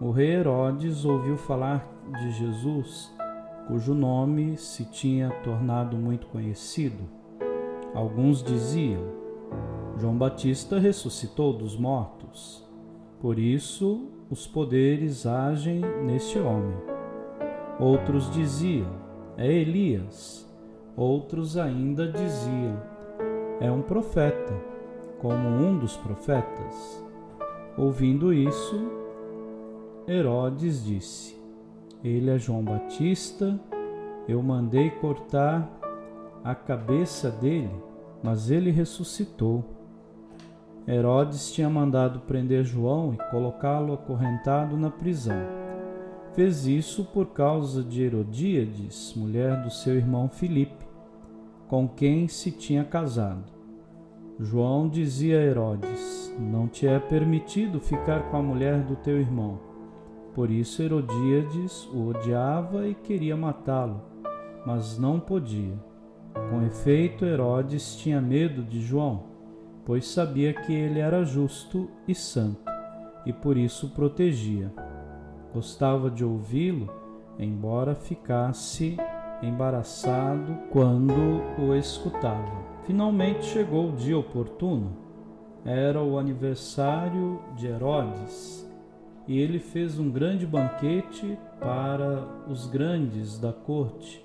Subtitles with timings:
[0.00, 3.14] o rei Herodes ouviu falar de Jesus,
[3.68, 7.04] cujo nome se tinha tornado muito conhecido.
[7.94, 9.02] Alguns diziam:
[9.96, 12.68] João Batista ressuscitou dos mortos.
[13.20, 16.76] Por isso, os poderes agem neste homem.
[17.78, 18.90] Outros diziam:
[19.36, 20.44] É Elias.
[20.96, 22.82] Outros ainda diziam:
[23.60, 24.54] É um profeta,
[25.20, 27.02] como um dos profetas.
[27.78, 29.03] Ouvindo isso,
[30.06, 31.34] Herodes disse:
[32.02, 33.58] Ele é João Batista,
[34.28, 35.66] eu mandei cortar
[36.44, 37.74] a cabeça dele,
[38.22, 39.64] mas ele ressuscitou.
[40.86, 45.40] Herodes tinha mandado prender João e colocá-lo acorrentado na prisão.
[46.34, 50.84] Fez isso por causa de Herodíades, mulher do seu irmão Filipe,
[51.66, 53.44] com quem se tinha casado.
[54.38, 59.72] João dizia a Herodes: Não te é permitido ficar com a mulher do teu irmão.
[60.34, 64.02] Por isso Herodíades o odiava e queria matá-lo,
[64.66, 65.78] mas não podia.
[66.50, 69.22] Com efeito, Herodes tinha medo de João,
[69.84, 72.64] pois sabia que ele era justo e santo,
[73.24, 74.72] e por isso o protegia.
[75.52, 76.92] Gostava de ouvi-lo,
[77.38, 78.96] embora ficasse
[79.40, 82.64] embaraçado quando o escutava.
[82.82, 84.96] Finalmente chegou o dia oportuno.
[85.64, 88.63] Era o aniversário de Herodes
[89.26, 94.24] e ele fez um grande banquete para os grandes da corte,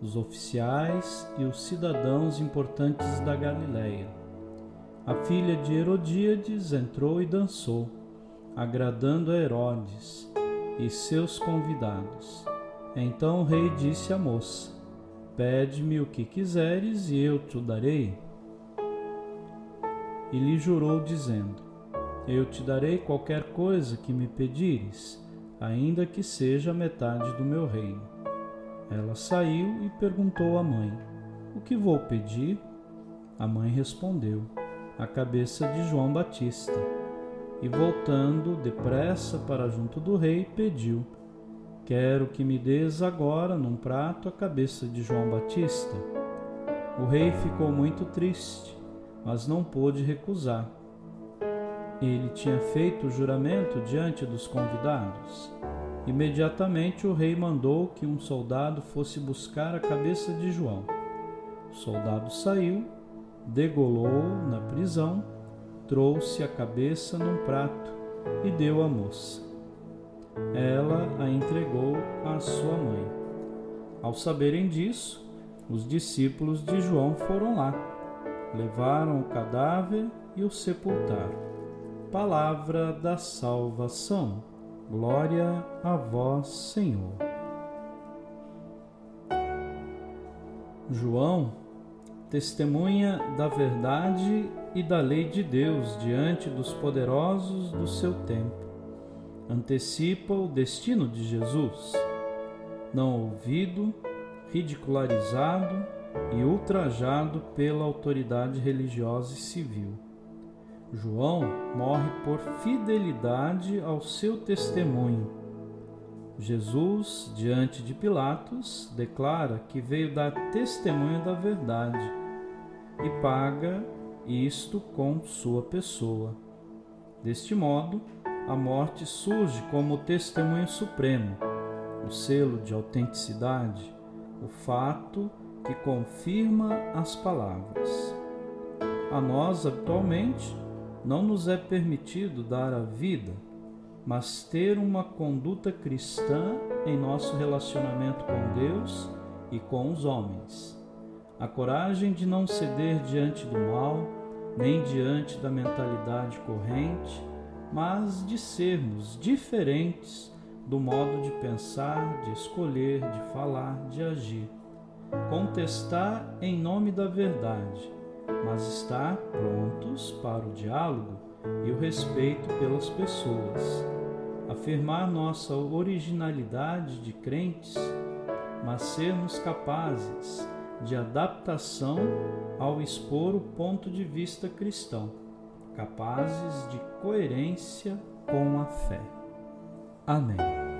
[0.00, 4.08] os oficiais e os cidadãos importantes da Galiléia.
[5.06, 7.88] A filha de Herodíades entrou e dançou,
[8.54, 10.30] agradando a Herodes
[10.78, 12.44] e seus convidados.
[12.94, 14.72] Então o rei disse à moça:
[15.36, 18.16] Pede-me o que quiseres e eu te darei.
[20.32, 21.69] E lhe jurou, dizendo:
[22.28, 25.20] eu te darei qualquer coisa que me pedires,
[25.60, 28.02] ainda que seja metade do meu reino.
[28.90, 30.92] Ela saiu e perguntou à mãe:
[31.56, 32.58] O que vou pedir?
[33.38, 34.42] A mãe respondeu:
[34.98, 36.78] A cabeça de João Batista.
[37.62, 41.06] E voltando depressa para junto do rei, pediu:
[41.84, 45.94] Quero que me des agora num prato a cabeça de João Batista.
[46.98, 48.76] O rei ficou muito triste,
[49.24, 50.79] mas não pôde recusar
[52.06, 55.52] ele tinha feito o juramento diante dos convidados.
[56.06, 60.84] Imediatamente o rei mandou que um soldado fosse buscar a cabeça de João.
[61.70, 62.84] O soldado saiu,
[63.46, 65.22] degolou na prisão,
[65.86, 67.92] trouxe a cabeça num prato
[68.44, 69.42] e deu à moça.
[70.54, 73.06] Ela a entregou à sua mãe.
[74.02, 75.28] Ao saberem disso,
[75.68, 77.74] os discípulos de João foram lá,
[78.54, 81.49] levaram o cadáver e o sepultaram.
[82.12, 84.42] Palavra da salvação.
[84.90, 87.12] Glória a vós, Senhor.
[90.90, 91.52] João
[92.28, 98.56] testemunha da verdade e da lei de Deus diante dos poderosos do seu tempo.
[99.48, 101.92] Antecipa o destino de Jesus,
[102.92, 103.94] não ouvido,
[104.52, 105.86] ridicularizado
[106.36, 110.09] e ultrajado pela autoridade religiosa e civil
[110.92, 111.42] João
[111.76, 115.30] morre por fidelidade ao seu testemunho.
[116.36, 122.00] Jesus, diante de Pilatos, declara que veio dar testemunho da verdade
[123.04, 123.84] e paga
[124.26, 126.34] isto com sua pessoa.
[127.22, 128.00] Deste modo,
[128.48, 131.36] a morte surge como testemunho supremo,
[132.04, 133.94] o selo de autenticidade,
[134.42, 135.30] o fato
[135.64, 138.14] que confirma as palavras.
[139.12, 140.56] A nós, atualmente,
[141.04, 143.32] não nos é permitido dar a vida,
[144.06, 146.54] mas ter uma conduta cristã
[146.86, 149.10] em nosso relacionamento com Deus
[149.50, 150.78] e com os homens.
[151.38, 154.06] A coragem de não ceder diante do mal,
[154.56, 157.22] nem diante da mentalidade corrente,
[157.72, 160.30] mas de sermos diferentes
[160.66, 164.48] do modo de pensar, de escolher, de falar, de agir.
[165.28, 167.90] Contestar em nome da verdade,
[168.44, 171.16] mas estar prontos para o diálogo
[171.64, 173.84] e o respeito pelas pessoas.
[174.48, 177.74] Afirmar nossa originalidade de crentes,
[178.64, 180.48] mas sermos capazes
[180.82, 181.98] de adaptação
[182.58, 185.12] ao expor o ponto de vista cristão,
[185.76, 189.00] capazes de coerência com a fé.
[190.06, 190.79] Amém.